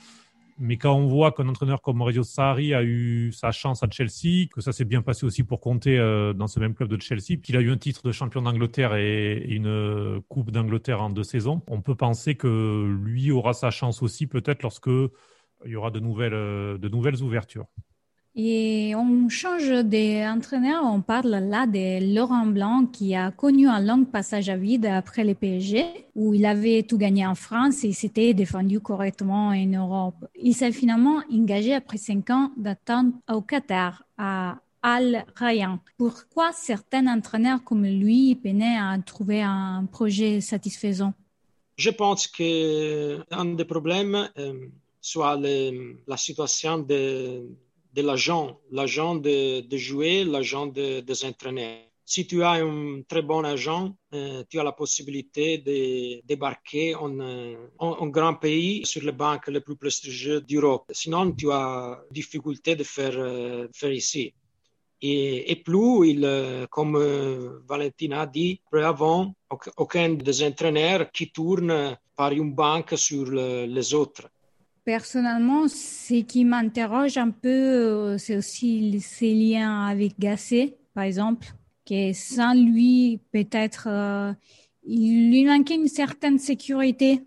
Mais 0.63 0.77
quand 0.77 0.95
on 0.95 1.07
voit 1.07 1.33
qu'un 1.33 1.49
entraîneur 1.49 1.81
comme 1.81 1.97
Maurizio 1.97 2.23
Sarri 2.23 2.75
a 2.75 2.83
eu 2.85 3.33
sa 3.33 3.51
chance 3.51 3.83
à 3.83 3.89
Chelsea, 3.91 4.47
que 4.53 4.61
ça 4.61 4.73
s'est 4.73 4.85
bien 4.85 5.01
passé 5.01 5.25
aussi 5.25 5.43
pour 5.43 5.59
compter 5.59 5.99
euh, 5.99 6.35
dans 6.35 6.49
ce 6.49 6.61
même 6.61 6.75
club 6.75 6.91
de 6.91 7.01
Chelsea, 7.01 7.41
qu'il 7.43 7.57
a 7.57 7.61
eu 7.61 7.71
un 7.71 7.79
titre 7.79 8.03
de 8.03 8.13
champion 8.13 8.43
d'Angleterre 8.43 8.95
et 8.95 9.43
une 9.49 10.21
Coupe 10.29 10.51
d'Angleterre 10.51 11.01
en 11.01 11.09
deux 11.09 11.25
saisons, 11.25 11.63
on 11.67 11.81
peut 11.81 11.95
penser 11.95 12.35
que 12.35 12.95
lui 13.03 13.31
aura 13.31 13.55
sa 13.55 13.71
chance 13.71 14.03
aussi 14.03 14.27
peut-être 14.27 14.63
lorsque 14.63 14.91
il 15.65 15.71
y 15.71 15.77
aura 15.77 15.91
de 15.91 16.01
nouvelles, 16.01 16.35
euh, 16.35 16.79
de 16.79 16.89
nouvelles 16.89 17.23
ouvertures. 17.23 17.67
Et 18.37 18.95
on 18.95 19.29
change 19.29 19.69
d'entraîneur, 19.69 20.85
on 20.85 21.01
parle 21.01 21.31
là 21.31 21.67
de 21.67 22.15
Laurent 22.15 22.47
Blanc 22.47 22.87
qui 22.87 23.17
a 23.17 23.33
connu 23.33 23.69
un 23.69 23.81
long 23.81 24.05
passage 24.05 24.49
à 24.49 24.57
vide 24.57 24.87
après 24.87 25.25
le 25.25 25.35
PSG 25.35 25.85
où 26.15 26.33
il 26.33 26.47
avait 26.47 26.85
tout 26.85 26.97
gagné 26.97 27.27
en 27.27 27.35
France 27.35 27.83
et 27.83 27.93
s'était 27.93 28.33
défendu 28.33 28.79
correctement 28.79 29.49
en 29.49 29.67
Europe. 29.67 30.27
Il 30.41 30.55
s'est 30.55 30.71
finalement 30.71 31.23
engagé 31.33 31.75
après 31.75 31.99
cinq 31.99 32.31
ans 32.31 32.53
d'attente 32.57 33.15
au 33.29 33.41
Qatar, 33.41 34.05
à 34.17 34.61
Al 34.83 35.27
Rayyan. 35.35 35.81
Pourquoi 35.99 36.53
certains 36.53 37.07
entraîneurs 37.09 37.65
comme 37.65 37.85
lui 37.85 38.37
peinaient 38.37 38.79
à 38.79 38.97
trouver 39.05 39.43
un 39.43 39.87
projet 39.91 40.41
satisfaisant? 40.41 41.15
Je 41.77 41.91
pense 41.91 42.29
que 42.29 43.25
un 43.35 43.45
des 43.47 43.65
problèmes 43.65 44.31
euh, 44.39 44.69
soit 45.01 45.37
la 46.07 46.17
situation 46.17 46.79
de 46.79 47.49
de 47.93 48.03
l'agent, 48.03 48.61
l'agent 48.71 49.15
de, 49.17 49.77
jouer, 49.77 50.25
l'agent 50.25 50.67
de, 50.67 51.01
des 51.01 51.25
entraîneurs. 51.25 51.91
Si 52.05 52.27
tu 52.27 52.43
as 52.43 52.55
un 52.55 53.03
très 53.07 53.23
bon 53.23 53.45
agent, 53.45 53.95
euh, 54.15 54.43
tu 54.49 54.59
as 54.59 54.65
la 54.65 54.73
possibilité 54.73 55.59
de 55.59 56.21
débarquer 56.27 56.97
en, 56.97 57.21
euh, 57.21 57.55
en, 57.79 58.09
grand 58.09 58.35
pays 58.35 58.85
sur 58.85 59.03
les 59.05 59.13
banques 59.13 59.47
les 59.47 59.61
plus 59.61 59.77
prestigieuses 59.77 60.45
d'Europe. 60.45 60.91
Sinon, 60.91 61.31
tu 61.31 61.53
as 61.53 62.03
difficulté 62.11 62.75
de 62.75 62.83
faire, 62.83 63.15
euh, 63.17 63.69
faire 63.73 63.93
ici. 63.93 64.35
Et, 65.03 65.63
plus, 65.65 66.09
il, 66.11 66.25
euh, 66.25 66.67
comme 66.67 66.99
Valentina 67.69 68.23
a 68.23 68.27
dit, 68.27 68.61
avant, 68.73 69.33
aucun 69.77 70.11
des 70.11 70.43
entraîneurs 70.43 71.11
qui 71.13 71.31
tourne 71.31 71.97
par 72.17 72.33
une 72.33 72.53
banque 72.53 72.99
sur 72.99 73.25
le, 73.25 73.67
les 73.67 73.95
autres. 73.95 74.29
Personnellement, 74.91 75.69
ce 75.69 76.21
qui 76.23 76.45
m'interroge 76.45 77.17
un 77.17 77.31
peu, 77.31 77.49
euh, 77.49 78.19
c'est 78.19 78.37
aussi 78.37 79.01
ces 79.01 79.33
liens 79.33 79.87
avec 79.87 80.19
Gasset, 80.19 80.79
par 80.95 81.05
exemple, 81.05 81.47
que 81.89 82.13
sans 82.13 82.55
lui, 82.55 83.21
peut-être, 83.31 83.87
euh, 83.89 84.33
il 84.83 85.31
lui 85.31 85.45
manquait 85.45 85.77
une 85.77 85.87
certaine 85.87 86.41
sécurité 86.41 87.23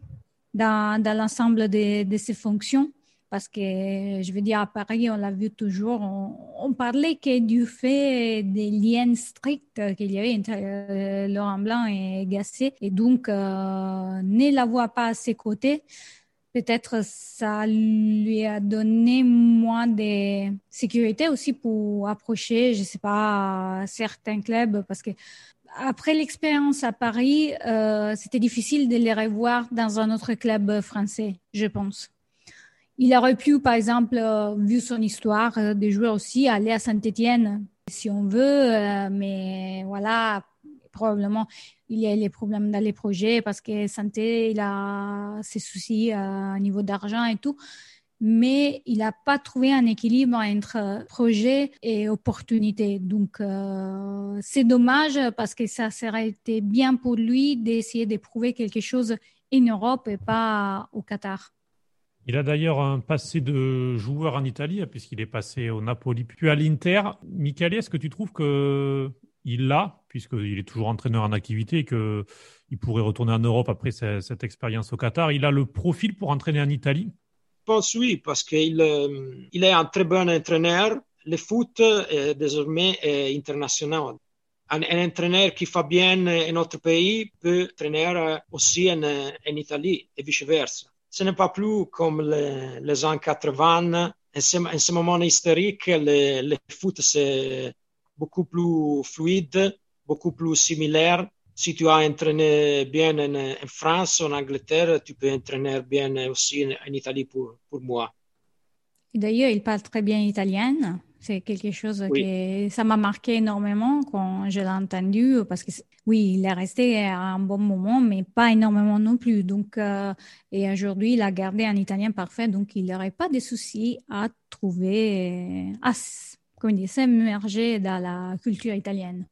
dans, 0.54 1.02
dans 1.02 1.18
l'ensemble 1.18 1.70
de, 1.70 2.04
de, 2.04 2.18
ses 2.18 2.34
fonctions. 2.34 2.92
Parce 3.30 3.48
que, 3.48 3.62
je 3.62 4.34
veux 4.34 4.42
dire, 4.42 4.60
à 4.60 4.68
Paris, 4.68 5.10
on 5.10 5.16
l'a 5.16 5.32
vu 5.32 5.50
toujours, 5.50 6.02
on, 6.02 6.74
parlait 6.74 7.16
que 7.16 7.40
du 7.40 7.66
fait 7.66 8.44
des 8.44 8.72
liens 8.72 9.16
stricts 9.16 9.96
qu'il 9.96 10.12
y 10.12 10.20
avait 10.20 10.36
entre 10.36 10.52
euh, 10.54 11.30
Laurent 11.30 11.60
Blanc 11.60 11.86
et 11.86 12.26
Gasset. 12.28 12.76
Et 12.82 12.92
donc, 12.92 13.30
ne 13.30 14.54
la 14.54 14.66
voit 14.66 14.90
pas 14.90 15.08
à 15.08 15.14
ses 15.14 15.34
côtés 15.34 15.84
peut-être 16.54 17.04
ça 17.04 17.66
lui 17.66 18.46
a 18.46 18.60
donné 18.60 19.24
moins 19.24 19.88
de 19.88 20.54
sécurité 20.70 21.28
aussi 21.28 21.52
pour 21.54 22.08
approcher, 22.08 22.74
je 22.76 22.84
sais 22.84 23.00
pas, 23.00 23.84
certains 23.88 24.42
clubs 24.42 24.84
parce 24.88 25.02
que 25.02 25.12
après 25.76 26.14
l'expérience 26.14 26.84
à 26.84 26.92
Paris, 26.92 27.54
euh, 27.66 28.14
c'était 28.16 28.40
difficile 28.40 28.88
de 28.88 28.96
les 28.96 29.14
revoir 29.14 29.68
dans 29.72 30.00
un 30.00 30.14
autre 30.14 30.34
club 30.36 30.82
français, 30.82 31.36
je 31.54 31.66
pense. 31.66 32.10
Il 33.00 33.16
aurait 33.16 33.36
pu, 33.36 33.60
par 33.60 33.74
exemple, 33.74 34.18
euh, 34.18 34.54
vu 34.56 34.80
son 34.80 35.02
histoire, 35.02 35.58
euh, 35.58 35.74
de 35.74 35.90
jouer 35.90 36.10
aussi, 36.10 36.48
aller 36.48 36.72
à 36.72 36.78
Saint-Étienne, 36.78 37.66
si 37.90 38.10
on 38.10 38.24
veut, 38.24 39.10
mais 39.10 39.84
voilà, 39.86 40.44
probablement 40.94 41.48
il 41.90 42.00
y 42.00 42.08
a 42.08 42.16
les 42.16 42.30
problèmes 42.30 42.72
dans 42.72 42.84
les 42.84 42.94
projets 42.94 43.42
parce 43.42 43.60
que 43.60 43.88
santé 43.88 44.52
il 44.52 44.60
a 44.62 45.40
ses 45.42 45.60
soucis 45.60 46.12
à 46.14 46.58
niveau 46.60 46.82
d'argent 46.84 47.26
et 47.26 47.36
tout 47.36 47.58
mais 48.26 48.82
il 48.86 49.00
n'a 49.00 49.12
pas 49.12 49.38
trouvé 49.38 49.74
un 49.74 49.86
équilibre 49.86 50.38
entre 50.38 51.06
projet 51.10 51.72
et 51.82 52.08
opportunité. 52.08 52.98
Donc, 53.00 53.42
euh, 53.42 54.40
c'est 54.42 54.64
dommage 54.64 55.20
parce 55.36 55.54
que 55.54 55.68
ça 55.68 55.90
serait 55.90 56.30
été 56.30 56.62
bien 56.62 56.96
pour 56.96 57.18
lui 57.18 57.58
d'essayer 57.58 58.06
de 58.06 58.16
prouver 58.16 58.54
quelque 58.54 58.80
chose 58.80 59.18
en 59.54 59.60
Europe 59.60 60.08
et 60.08 60.16
pas 60.16 60.88
au 60.94 61.02
Qatar. 61.02 61.54
Il 62.26 62.38
a 62.38 62.44
d'ailleurs 62.44 62.80
un 62.80 63.02
passé 63.02 63.42
de 63.42 63.98
joueur 63.98 64.36
en 64.36 64.46
Italie, 64.46 64.86
puisqu'il 64.86 65.20
est 65.20 65.26
passé 65.26 65.70
au 65.70 65.82
Napoli 65.82 66.24
puis 66.24 66.50
à 66.50 66.56
l'Inter. 66.56 67.02
Michele, 67.28 67.74
est-ce 67.74 67.90
que 67.90 67.98
tu 67.98 68.10
trouves 68.10 68.32
qu'il 69.44 69.68
l'a, 69.68 70.02
puisqu'il 70.08 70.58
est 70.58 70.68
toujours 70.68 70.88
entraîneur 70.88 71.24
en 71.24 71.32
activité 71.32 71.80
et 71.80 71.86
qu'il 71.86 72.78
pourrait 72.82 73.04
retourner 73.04 73.34
en 73.34 73.40
Europe 73.40 73.70
après 73.70 73.92
cette 73.92 74.44
expérience 74.44 74.92
au 74.94 74.98
Qatar 74.98 75.32
Il 75.32 75.46
a 75.46 75.52
le 75.52 75.66
profil 75.66 76.16
pour 76.16 76.30
entraîner 76.30 76.62
en 76.62 76.70
Italie? 76.70 77.12
Je 77.12 77.66
pense 77.66 77.94
oui, 77.96 78.18
parce 78.18 78.44
qu'il 78.44 78.82
euh, 78.82 79.36
il 79.52 79.64
est 79.64 79.72
un 79.72 79.86
très 79.86 80.04
bon 80.04 80.30
entraîneur. 80.30 80.98
Le 81.26 81.38
foot 81.38 81.82
désormais 82.38 82.98
est 83.02 83.38
international. 83.38 84.16
Un, 84.70 84.82
entraîneur 85.06 85.54
qui 85.54 85.66
fait 85.66 85.88
bien 85.88 86.28
en 86.50 86.52
notre 86.52 86.80
pays 86.80 87.32
peut 87.40 87.70
entraîner 87.72 88.38
aussi 88.52 88.92
en, 88.92 89.04
en 89.04 89.56
Italie 89.56 90.10
et 90.18 90.24
vice-versa 90.24 90.88
ce 91.14 91.24
n'est 91.24 91.34
pas 91.34 91.50
plus 91.50 91.86
comme 91.92 92.22
les, 92.28 92.80
les 92.82 93.06
années 93.06 93.20
80. 93.20 94.12
En 94.36 94.42
ce, 94.42 94.58
en 94.58 94.80
ce 94.80 94.92
moment 94.92 95.22
historique, 95.22 95.86
le, 95.86 96.42
le 96.42 96.58
foot, 96.72 97.02
c'est 97.02 97.72
beaucoup 98.18 98.46
plus 98.46 99.04
fluide, 99.04 99.78
beaucoup 100.06 100.32
plus 100.32 100.56
similaire. 100.56 101.28
Si 101.56 101.76
tu 101.76 101.88
as 101.88 101.98
entraîné 101.98 102.86
bien 102.86 103.18
en, 103.20 103.36
en 103.36 103.68
France 103.68 104.22
en 104.22 104.32
Angleterre, 104.32 105.04
tu 105.04 105.14
peux 105.14 105.32
entraîner 105.32 105.82
bien 105.82 106.30
aussi 106.30 106.66
en, 106.66 106.72
en 106.72 106.94
Italie 106.94 107.26
pour, 107.26 107.58
pour 107.70 107.82
moi. 107.82 108.14
D'ailleurs, 109.14 109.52
il 109.52 109.62
parle 109.62 109.82
très 109.82 110.02
bien 110.02 110.20
italien. 110.20 111.00
C'est 111.20 111.40
quelque 111.40 111.72
chose 111.72 112.04
que 112.14 112.68
ça 112.70 112.84
m'a 112.84 112.98
marqué 112.98 113.36
énormément 113.36 114.02
quand 114.04 114.50
je 114.50 114.60
l'ai 114.60 114.68
entendu 114.68 115.38
parce 115.48 115.64
que 115.64 115.72
oui, 116.06 116.34
il 116.34 116.44
est 116.44 116.52
resté 116.52 116.98
à 117.06 117.18
un 117.18 117.40
bon 117.40 117.60
moment, 117.60 118.02
mais 118.02 118.24
pas 118.24 118.52
énormément 118.52 119.00
non 119.00 119.16
plus. 119.16 119.44
Donc, 119.44 119.78
euh, 119.78 120.14
et 120.52 120.70
aujourd'hui, 120.70 121.14
il 121.14 121.22
a 121.22 121.32
gardé 121.32 121.64
un 121.64 121.78
italien 121.78 122.12
parfait, 122.12 122.50
donc 122.50 122.76
il 122.76 122.86
n'aurait 122.88 123.12
pas 123.12 123.30
de 123.30 123.40
soucis 123.40 124.00
à 124.10 124.28
trouver, 124.50 125.72
à 125.82 125.94
s'immerger 126.88 127.80
dans 127.80 128.02
la 128.02 128.38
culture 128.38 128.74
italienne. 128.74 129.26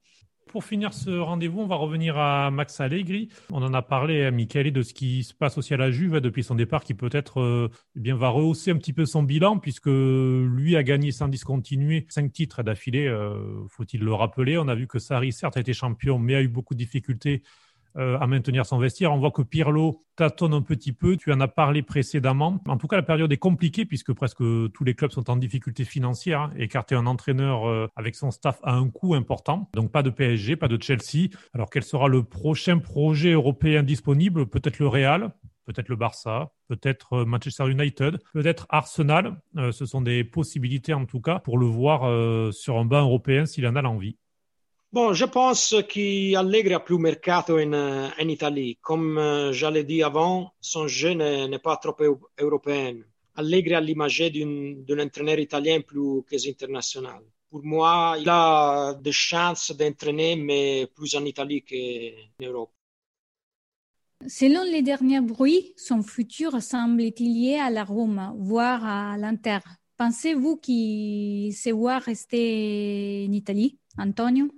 Pour 0.51 0.65
finir 0.65 0.93
ce 0.93 1.09
rendez-vous, 1.11 1.61
on 1.61 1.65
va 1.65 1.77
revenir 1.77 2.17
à 2.17 2.51
Max 2.51 2.81
Allegri. 2.81 3.29
On 3.51 3.63
en 3.63 3.73
a 3.73 3.81
parlé 3.81 4.25
à 4.25 4.31
Michele 4.31 4.73
de 4.73 4.81
ce 4.81 4.93
qui 4.93 5.23
se 5.23 5.33
passe 5.33 5.57
aussi 5.57 5.73
à 5.73 5.77
la 5.77 5.91
Juve 5.91 6.19
depuis 6.19 6.43
son 6.43 6.55
départ, 6.55 6.83
qui 6.83 6.93
peut-être 6.93 7.39
euh, 7.39 7.69
eh 7.95 8.01
bien 8.01 8.17
va 8.17 8.27
rehausser 8.27 8.71
un 8.71 8.75
petit 8.75 8.91
peu 8.91 9.05
son 9.05 9.23
bilan, 9.23 9.59
puisque 9.59 9.87
lui 9.87 10.75
a 10.75 10.83
gagné 10.83 11.13
sans 11.13 11.29
discontinuer 11.29 12.05
cinq 12.09 12.33
titres 12.33 12.63
d'affilée. 12.63 13.07
Euh, 13.07 13.65
faut-il 13.69 14.01
le 14.01 14.13
rappeler 14.13 14.57
On 14.57 14.67
a 14.67 14.75
vu 14.75 14.87
que 14.87 14.99
Sarri, 14.99 15.31
certes, 15.31 15.55
a 15.55 15.61
été 15.61 15.71
champion, 15.71 16.19
mais 16.19 16.35
a 16.35 16.41
eu 16.41 16.49
beaucoup 16.49 16.73
de 16.73 16.79
difficultés 16.79 17.43
à 17.95 18.27
maintenir 18.27 18.65
son 18.65 18.77
vestiaire. 18.77 19.13
On 19.13 19.17
voit 19.17 19.31
que 19.31 19.41
Pirlo 19.41 19.99
tâtonne 20.15 20.53
un 20.53 20.61
petit 20.61 20.93
peu. 20.93 21.17
Tu 21.17 21.31
en 21.31 21.39
as 21.39 21.47
parlé 21.47 21.81
précédemment. 21.81 22.61
En 22.67 22.77
tout 22.77 22.87
cas, 22.87 22.95
la 22.95 23.03
période 23.03 23.31
est 23.31 23.37
compliquée 23.37 23.85
puisque 23.85 24.13
presque 24.13 24.37
tous 24.37 24.83
les 24.83 24.93
clubs 24.93 25.11
sont 25.11 25.29
en 25.29 25.35
difficulté 25.35 25.83
financière. 25.83 26.41
Hein, 26.41 26.51
écarter 26.57 26.95
un 26.95 27.05
entraîneur 27.05 27.67
euh, 27.67 27.87
avec 27.95 28.15
son 28.15 28.31
staff 28.31 28.59
a 28.63 28.73
un 28.73 28.89
coût 28.89 29.15
important. 29.15 29.69
Donc 29.73 29.91
pas 29.91 30.03
de 30.03 30.09
PSG, 30.09 30.55
pas 30.55 30.67
de 30.67 30.81
Chelsea. 30.81 31.29
Alors 31.53 31.69
quel 31.69 31.83
sera 31.83 32.07
le 32.07 32.23
prochain 32.23 32.79
projet 32.79 33.31
européen 33.31 33.83
disponible? 33.83 34.47
Peut-être 34.47 34.79
le 34.79 34.87
Real, 34.87 35.31
peut-être 35.65 35.89
le 35.89 35.95
Barça, 35.95 36.51
peut-être 36.67 37.13
euh, 37.13 37.25
Manchester 37.25 37.69
United, 37.69 38.19
peut-être 38.33 38.65
Arsenal. 38.69 39.41
ce 39.71 39.85
sont 39.85 40.01
des 40.01 40.23
possibilités 40.23 40.93
en 40.93 41.05
tout 41.05 41.21
cas 41.21 41.39
pour 41.39 41.57
le 41.57 41.65
voir 41.65 42.01
sur 42.53 42.77
un 42.77 42.85
banc 42.85 43.01
européen 43.01 43.45
s'il 43.45 43.67
en 43.67 43.75
a 43.75 43.81
l'envie. 43.81 44.17
Bon, 44.93 45.13
je 45.13 45.23
pense 45.23 45.73
qu'Allegri 45.87 46.73
a 46.73 46.81
plus 46.81 46.97
mercato 46.97 47.55
in, 47.55 47.71
in 47.71 48.27
Italie. 48.27 48.77
Comme 48.81 49.17
euh, 49.17 49.53
je 49.53 49.65
l'ai 49.67 49.85
dit 49.85 50.03
avant, 50.03 50.51
son 50.59 50.85
jeu 50.89 51.13
n'est 51.13 51.59
pas 51.59 51.77
trop 51.77 51.95
européen. 52.37 52.97
Allegri 53.35 53.73
a 53.73 53.79
l'image 53.79 54.19
d'un 54.19 54.99
entraîneur 54.99 55.39
italien 55.39 55.79
plus 55.79 56.23
qu'international. 56.29 57.23
Pour 57.49 57.63
moi, 57.63 58.17
il 58.19 58.27
a 58.27 58.93
des 59.01 59.13
chances 59.13 59.71
d'entraîner, 59.71 60.35
mais 60.35 60.87
plus 60.93 61.15
en 61.15 61.23
Italie 61.23 61.63
qu'en 61.63 62.45
Europe. 62.45 62.71
Selon 64.27 64.63
les 64.63 64.81
derniers 64.81 65.21
bruits, 65.21 65.73
son 65.77 66.03
futur 66.03 66.61
semble-t-il 66.61 67.33
lié 67.33 67.55
à 67.59 67.69
la 67.69 67.85
Rome, 67.85 68.33
voire 68.37 68.85
à 68.85 69.17
l'Inter. 69.17 69.59
Pensez-vous 69.95 70.57
qu'il 70.57 71.53
se 71.55 71.69
voit 71.69 71.99
rester 71.99 73.25
en 73.29 73.31
Italie, 73.31 73.79
Antonio? 73.97 74.51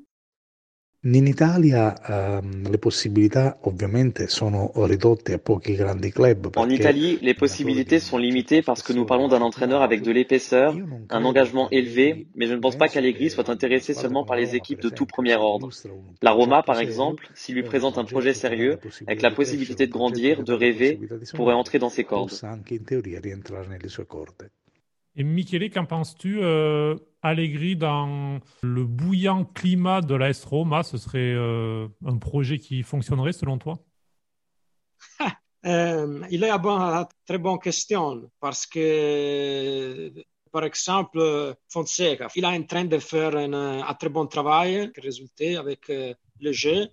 In 1.05 1.25
Italia 1.25 1.93
ehm, 2.07 2.69
le 2.71 2.77
possibilità 2.77 3.57
ovviamente 3.63 4.29
sono 4.29 4.71
ridotte 4.73 5.33
a 5.33 5.37
pochi 5.37 5.75
grandi 5.75 6.13
club. 6.13 6.51
En 6.55 6.69
Italie, 6.69 7.19
les 7.21 7.33
possibilités 7.33 7.99
sont 7.99 8.17
limitées 8.17 8.61
parce 8.61 8.81
que 8.81 8.93
nous 8.93 9.05
parlons 9.05 9.27
d'un 9.27 9.41
entraîneur 9.41 9.81
avec 9.81 10.01
de 10.01 10.11
l'épaisseur, 10.11 10.73
un 11.09 11.25
engagement 11.25 11.69
élevé, 11.71 12.27
mais 12.35 12.47
je 12.47 12.53
ne 12.53 12.61
pense 12.61 12.77
pas 12.77 12.87
qu'Allegri 12.87 13.29
soit 13.29 13.49
intéressé 13.49 13.93
seulement 13.93 14.23
par 14.23 14.37
les 14.37 14.55
équipes 14.55 14.79
de 14.79 14.87
tout 14.87 15.05
premier 15.05 15.35
ordre. 15.35 15.71
La 16.21 16.31
Roma, 16.31 16.63
par 16.63 16.79
exemple, 16.79 17.29
s'il 17.33 17.55
lui 17.55 17.63
présente 17.63 17.97
un 17.97 18.05
projet 18.05 18.33
sérieux, 18.33 18.79
avec 19.05 19.21
la 19.21 19.31
possibilité 19.31 19.87
de 19.87 19.91
grandir, 19.91 20.41
de 20.41 20.53
rêver, 20.53 21.01
pourrait 21.33 21.53
entrer 21.53 21.79
dans 21.79 21.89
ses 21.89 22.05
cordes. 22.05 22.31
Et 25.15 25.23
Michele, 25.23 25.69
qu'en 25.69 25.85
penses-tu 25.85 26.39
euh, 26.41 26.95
Allegri 27.21 27.75
dans 27.75 28.39
le 28.61 28.85
bouillant 28.85 29.45
climat 29.45 30.01
de 30.01 30.15
l'AS 30.15 30.43
Roma, 30.43 30.81
ce 30.81 30.97
serait 30.97 31.33
euh, 31.35 31.87
un 32.03 32.17
projet 32.17 32.57
qui 32.57 32.81
fonctionnerait 32.81 33.33
selon 33.33 33.57
toi? 33.57 33.75
Euh, 35.65 36.19
Il 36.29 36.43
est 36.43 36.49
à 36.49 37.07
très 37.25 37.37
bonne 37.37 37.57
question 37.57 38.29
parce 38.41 38.65
que, 38.65 40.11
par 40.51 40.65
exemple, 40.65 41.55
Fonseca, 41.69 42.27
il 42.35 42.43
est 42.43 42.47
en 42.47 42.63
train 42.63 42.83
de 42.83 42.99
faire 42.99 43.33
un, 43.37 43.93
très 43.93 44.09
bon 44.09 44.27
travail 44.27 44.91
résulté 44.97 45.55
avec 45.55 45.87
le 45.87 46.51
jeu, 46.51 46.89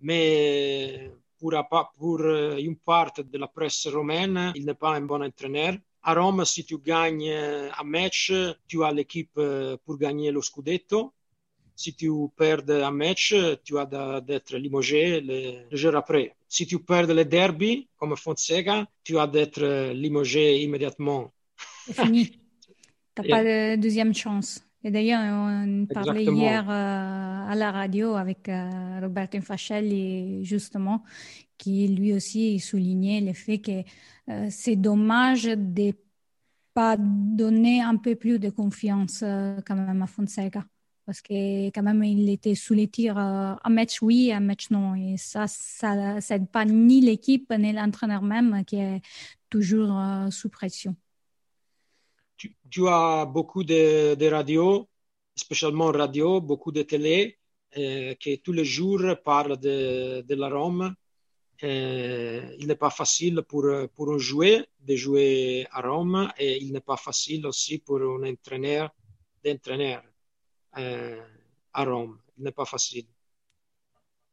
mais 0.00 1.10
pour 1.38 1.54
une 1.54 2.76
partie 2.76 3.24
de 3.24 3.38
la 3.38 3.48
presse 3.48 3.86
romaine, 3.86 4.52
il 4.54 4.66
n'est 4.66 4.74
pas 4.74 4.94
un 4.96 5.00
bon 5.00 5.22
entraîneur. 5.22 5.78
À 6.02 6.14
Rome, 6.14 6.44
si 6.44 6.64
tu 6.64 6.78
gagnes 6.78 7.30
un 7.30 7.84
match, 7.84 8.32
tu 8.66 8.82
as 8.84 8.92
l'équipe 8.92 9.38
pour 9.84 9.98
gagner 9.98 10.30
le 10.30 10.40
scudetto. 10.42 11.12
Si 11.76 11.94
tu 11.94 12.10
perds 12.36 12.68
un 12.70 12.90
match, 12.90 13.34
tu 13.64 13.78
as 13.78 13.86
d'être 14.20 14.56
limogé 14.56 15.20
le, 15.20 15.66
le 15.70 15.76
jour 15.76 15.96
après. 15.96 16.36
Si 16.48 16.66
tu 16.66 16.78
perds 16.78 17.08
le 17.08 17.24
derby, 17.24 17.88
comme 17.96 18.16
Fonseca, 18.16 18.86
tu 19.04 19.18
as 19.18 19.26
d'être 19.26 19.92
limogé 19.92 20.62
immédiatement. 20.62 21.32
C'est 21.86 21.94
fini. 21.94 22.30
Tu 23.16 23.22
n'as 23.22 23.28
pas 23.28 23.44
de 23.44 23.76
deuxième 23.76 24.14
chance. 24.14 24.62
Et 24.84 24.90
d'ailleurs, 24.90 25.20
on 25.22 25.86
parlait 25.86 26.22
Exactement. 26.22 26.36
hier 26.40 26.70
euh, 26.70 27.52
à 27.52 27.54
la 27.54 27.70
radio 27.72 28.14
avec 28.14 28.48
euh, 28.48 29.00
Roberto 29.02 29.36
Infascelli, 29.36 30.44
justement, 30.44 31.02
qui 31.58 31.88
lui 31.88 32.14
aussi 32.14 32.58
soulignait 32.60 33.20
le 33.20 33.34
fait 33.34 33.58
que 33.60 33.82
euh, 34.30 34.46
c'est 34.50 34.76
dommage 34.76 35.44
de 35.44 35.92
pas 36.72 36.96
donner 36.98 37.80
un 37.82 37.96
peu 37.96 38.14
plus 38.14 38.38
de 38.38 38.50
confiance 38.50 39.22
euh, 39.22 39.60
quand 39.66 39.74
même 39.74 40.02
à 40.02 40.06
Fonseca. 40.06 40.64
Parce 41.04 41.20
que 41.20 41.66
quand 41.70 41.82
même, 41.82 42.04
il 42.04 42.30
était 42.30 42.54
sous 42.54 42.74
les 42.74 42.86
tirs 42.86 43.18
euh, 43.18 43.54
un 43.64 43.70
match 43.70 44.00
oui, 44.02 44.32
un 44.32 44.40
match 44.40 44.70
non. 44.70 44.94
Et 44.94 45.16
ça, 45.16 45.46
ça 45.48 46.20
n'aide 46.30 46.48
pas 46.48 46.64
ni 46.64 47.00
l'équipe, 47.00 47.52
ni 47.58 47.72
l'entraîneur 47.72 48.22
même 48.22 48.64
qui 48.64 48.76
est 48.76 49.02
toujours 49.48 49.92
sous 50.30 50.48
pression. 50.48 50.94
Tu, 52.36 52.88
as 52.88 53.26
beaucoup 53.26 53.64
de, 53.64 54.14
de 54.14 54.26
radios, 54.26 54.88
spécialement 55.34 55.86
radio, 55.86 56.40
beaucoup 56.40 56.70
de 56.70 56.82
télé, 56.82 57.38
qui 57.72 58.40
tous 58.40 58.52
les 58.52 58.64
jours 58.64 59.02
parlent 59.24 59.58
de 59.58 60.34
la 60.34 60.48
Rome 60.48 60.94
euh, 61.62 62.54
il 62.58 62.66
n'est 62.66 62.74
pas 62.74 62.90
facile 62.90 63.42
pour, 63.46 63.66
pour 63.94 64.12
un 64.12 64.18
joueur 64.18 64.64
de 64.80 64.96
jouer 64.96 65.66
à 65.70 65.80
Rome 65.82 66.30
et 66.38 66.62
il 66.62 66.72
n'est 66.72 66.80
pas 66.80 66.96
facile 66.96 67.46
aussi 67.46 67.78
pour 67.78 68.00
un 68.00 68.30
entraîneur 68.30 68.90
d'entraîner 69.44 69.98
euh, 70.78 71.20
à 71.72 71.84
Rome. 71.84 72.18
Il 72.38 72.44
n'est 72.44 72.52
pas 72.52 72.64
facile. 72.64 73.04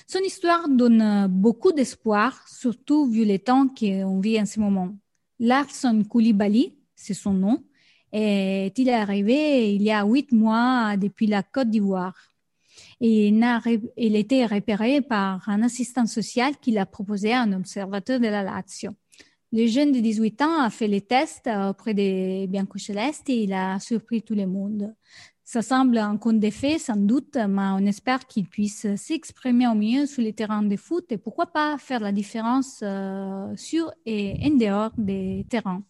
Son 0.05 0.19
histoire 0.19 0.67
donne 0.67 1.27
beaucoup 1.29 1.71
d'espoir, 1.71 2.45
surtout 2.49 3.07
vu 3.07 3.23
les 3.23 3.39
temps 3.39 3.67
qu'on 3.69 4.19
vit 4.19 4.41
en 4.41 4.45
ce 4.45 4.60
moment. 4.60 4.93
Larson 5.39 6.03
Koulibaly, 6.03 6.75
c'est 6.93 7.13
son 7.13 7.33
nom, 7.33 7.63
et 8.12 8.73
il 8.75 8.89
est 8.89 8.93
arrivé 8.93 9.73
il 9.73 9.83
y 9.83 9.91
a 9.91 10.03
huit 10.03 10.31
mois 10.33 10.97
depuis 10.97 11.27
la 11.27 11.43
Côte 11.43 11.69
d'Ivoire? 11.69 12.33
Et 12.99 13.27
il 13.27 13.43
a 13.43 14.19
été 14.19 14.45
repéré 14.45 15.01
par 15.01 15.47
un 15.49 15.62
assistant 15.62 16.05
social 16.05 16.57
qui 16.60 16.71
l'a 16.71 16.86
proposé 16.86 17.33
à 17.33 17.41
un 17.41 17.53
observateur 17.53 18.19
de 18.19 18.27
la 18.27 18.43
Lazio. 18.43 18.91
Le 19.53 19.65
jeune 19.67 19.91
de 19.91 19.99
18 19.99 20.41
ans 20.41 20.62
a 20.62 20.69
fait 20.69 20.88
les 20.88 21.01
tests 21.01 21.47
auprès 21.47 21.93
des 21.93 22.47
Biancocelesti 22.47 23.31
et 23.31 23.43
il 23.43 23.53
a 23.53 23.79
surpris 23.79 24.21
tout 24.21 24.36
le 24.36 24.45
monde. 24.45 24.93
Ça 25.49 25.62
semble 25.62 25.97
un 25.99 26.17
conte 26.17 26.41
de 26.41 26.49
fait, 26.49 26.77
sans 26.77 26.97
doute, 26.97 27.38
mais 27.38 27.69
on 27.71 27.86
espère 27.86 28.27
qu'il 28.27 28.49
puisse 28.49 28.86
s'exprimer 28.97 29.65
au 29.65 29.75
mieux 29.75 30.05
sur 30.05 30.21
les 30.21 30.33
terrains 30.33 30.62
de 30.63 30.75
foot 30.75 31.10
et 31.10 31.17
pourquoi 31.17 31.45
pas 31.45 31.77
faire 31.77 32.01
la 32.01 32.12
différence 32.12 32.81
euh, 32.83 33.55
sur 33.55 33.93
et 34.05 34.36
en 34.43 34.57
dehors 34.57 34.91
des 34.97 35.45
terrains. 35.49 35.83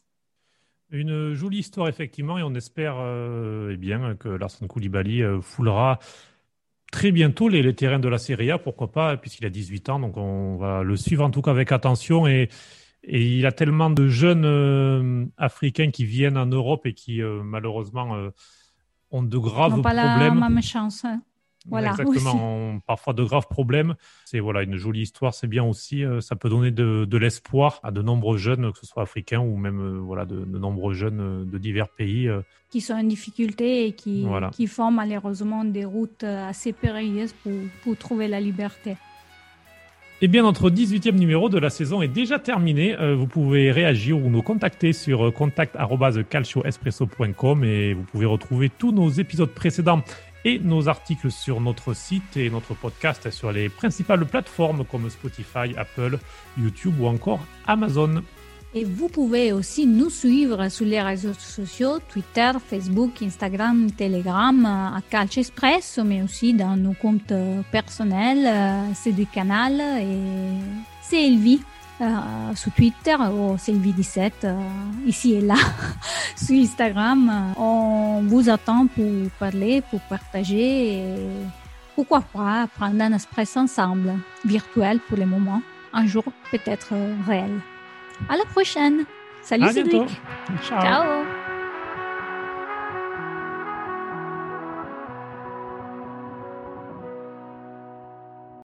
Une 0.91 1.33
jolie 1.33 1.57
histoire, 1.57 1.87
effectivement, 1.87 2.37
et 2.37 2.43
on 2.43 2.53
espère 2.53 2.97
euh, 2.99 3.71
eh 3.73 3.77
bien, 3.77 4.15
que 4.15 4.29
Larsen 4.29 4.67
Koulibaly 4.67 5.23
euh, 5.23 5.41
foulera 5.41 5.97
très 6.91 7.11
bientôt 7.11 7.49
les, 7.49 7.73
terrains 7.73 7.99
de 7.99 8.07
la 8.07 8.17
Serie 8.17 8.51
A, 8.51 8.57
pourquoi 8.57 8.91
pas, 8.91 9.17
puisqu'il 9.17 9.45
a 9.45 9.49
18 9.49 9.89
ans, 9.89 9.99
donc 9.99 10.17
on 10.17 10.57
va 10.57 10.83
le 10.83 10.95
suivre 10.95 11.23
en 11.23 11.31
tout 11.31 11.41
cas 11.41 11.51
avec 11.51 11.71
attention. 11.71 12.27
Et, 12.27 12.49
et 13.03 13.37
il 13.37 13.45
a 13.45 13.51
tellement 13.51 13.89
de 13.89 14.07
jeunes 14.07 15.29
Africains 15.37 15.91
qui 15.91 16.05
viennent 16.05 16.37
en 16.37 16.45
Europe 16.45 16.85
et 16.85 16.93
qui, 16.93 17.21
malheureusement, 17.21 18.17
ont 19.11 19.23
de 19.23 19.37
graves 19.37 19.81
pas 19.81 19.93
problèmes. 19.93 20.39
La 20.39 20.49
même 20.49 20.61
chance. 20.61 21.05
Hein. 21.05 21.21
Voilà, 21.69 21.91
Exactement, 21.91 22.79
parfois 22.85 23.13
de 23.13 23.23
graves 23.23 23.47
problèmes. 23.49 23.95
C'est 24.25 24.39
voilà 24.39 24.63
une 24.63 24.75
jolie 24.75 25.01
histoire, 25.01 25.33
c'est 25.33 25.47
bien 25.47 25.63
aussi. 25.63 26.03
Euh, 26.03 26.21
ça 26.21 26.35
peut 26.35 26.49
donner 26.49 26.71
de, 26.71 27.05
de 27.05 27.17
l'espoir 27.17 27.79
à 27.83 27.91
de 27.91 28.01
nombreux 28.01 28.37
jeunes, 28.37 28.71
que 28.71 28.79
ce 28.79 28.85
soit 28.85 29.03
africains 29.03 29.39
ou 29.39 29.57
même 29.57 29.79
euh, 29.79 29.99
voilà 29.99 30.25
de, 30.25 30.37
de, 30.37 30.57
nombreux 30.57 30.93
jeunes 30.93 31.19
euh, 31.19 31.45
de 31.45 31.57
divers 31.57 31.89
pays 31.89 32.29
qui 32.69 32.81
sont 32.81 32.93
en 32.93 33.03
difficulté 33.03 33.87
et 33.87 33.91
qui, 33.93 34.25
qui 34.51 34.67
font 34.67 34.91
malheureusement 34.91 35.63
des 35.63 35.85
routes 35.85 36.23
assez 36.23 36.73
périlleuses 36.73 37.33
pour, 37.33 37.53
pour 37.83 37.97
trouver 37.97 38.27
la 38.27 38.39
liberté. 38.39 38.97
Eh 40.19 40.27
bien, 40.27 40.41
notre 40.41 40.71
18e 40.71 41.11
numéro 41.11 41.47
de 41.47 41.59
la 41.59 41.69
saison 41.69 42.01
est 42.01 42.07
déjà 42.07 42.39
terminé. 42.39 42.99
Euh, 42.99 43.15
vous 43.15 43.27
pouvez 43.27 43.71
réagir 43.71 44.17
ou 44.17 44.31
nous 44.31 44.41
contacter 44.41 44.91
sur 44.91 45.31
contact.calcioespresso.com 45.31 47.63
et 47.63 47.93
vous 47.93 48.01
pouvez 48.01 48.25
retrouver 48.25 48.69
tous 48.69 48.91
nos 48.91 49.09
épisodes 49.09 49.51
précédents 49.51 50.01
et 50.45 50.59
nos 50.59 50.87
articles 50.87 51.31
sur 51.31 51.61
notre 51.61 51.93
site 51.93 52.37
et 52.37 52.49
notre 52.49 52.73
podcast 52.73 53.29
sur 53.31 53.51
les 53.51 53.69
principales 53.69 54.25
plateformes 54.25 54.85
comme 54.85 55.09
Spotify, 55.09 55.75
Apple, 55.77 56.19
YouTube 56.57 56.99
ou 56.99 57.07
encore 57.07 57.39
Amazon. 57.65 58.21
Et 58.73 58.83
vous 58.83 59.07
pouvez 59.07 59.53
aussi 59.53 59.87
nous 59.87 60.09
suivre 60.09 60.69
sur 60.69 60.85
les 60.85 61.01
réseaux 61.01 61.33
sociaux, 61.33 61.99
Twitter, 62.09 62.51
Facebook, 62.69 63.21
Instagram, 63.21 63.89
Telegram, 63.91 64.65
à 64.65 65.01
Calcio 65.09 65.41
Espresso, 65.41 66.03
mais 66.03 66.21
aussi 66.21 66.53
dans 66.53 66.75
nos 66.75 66.93
comptes 66.93 67.33
personnels, 67.71 68.45
euh, 68.45 68.93
c'est 68.93 69.13
du 69.13 69.25
canal 69.25 69.79
et 69.79 70.61
c'est 71.01 71.25
Elvi. 71.25 71.61
Euh, 71.99 72.53
sur 72.53 72.71
Twitter 72.73 73.15
ou 73.15 73.55
Sylvie17 73.55 74.31
euh, 74.43 74.53
ici 75.07 75.33
et 75.33 75.41
là 75.41 75.55
sur 76.35 76.55
Instagram. 76.55 77.53
On 77.57 78.21
vous 78.21 78.49
attend 78.49 78.85
pour 78.85 79.31
parler, 79.39 79.81
pour 79.89 79.99
partager 80.01 80.93
et 80.93 81.15
pourquoi 81.95 82.21
pas 82.21 82.67
prendre 82.77 83.01
un 83.01 83.13
espresso 83.13 83.59
ensemble, 83.59 84.13
virtuel 84.45 84.99
pour 85.07 85.17
le 85.17 85.25
moment, 85.25 85.63
un 85.91 86.05
jour 86.05 86.25
peut-être 86.51 86.93
réel. 87.27 87.59
À 88.29 88.37
la 88.37 88.45
prochaine. 88.45 89.05
Salut 89.41 89.63
à 89.63 89.73
Cédric. 89.73 90.07
Ciao. 90.61 90.81
Ciao. 90.81 91.36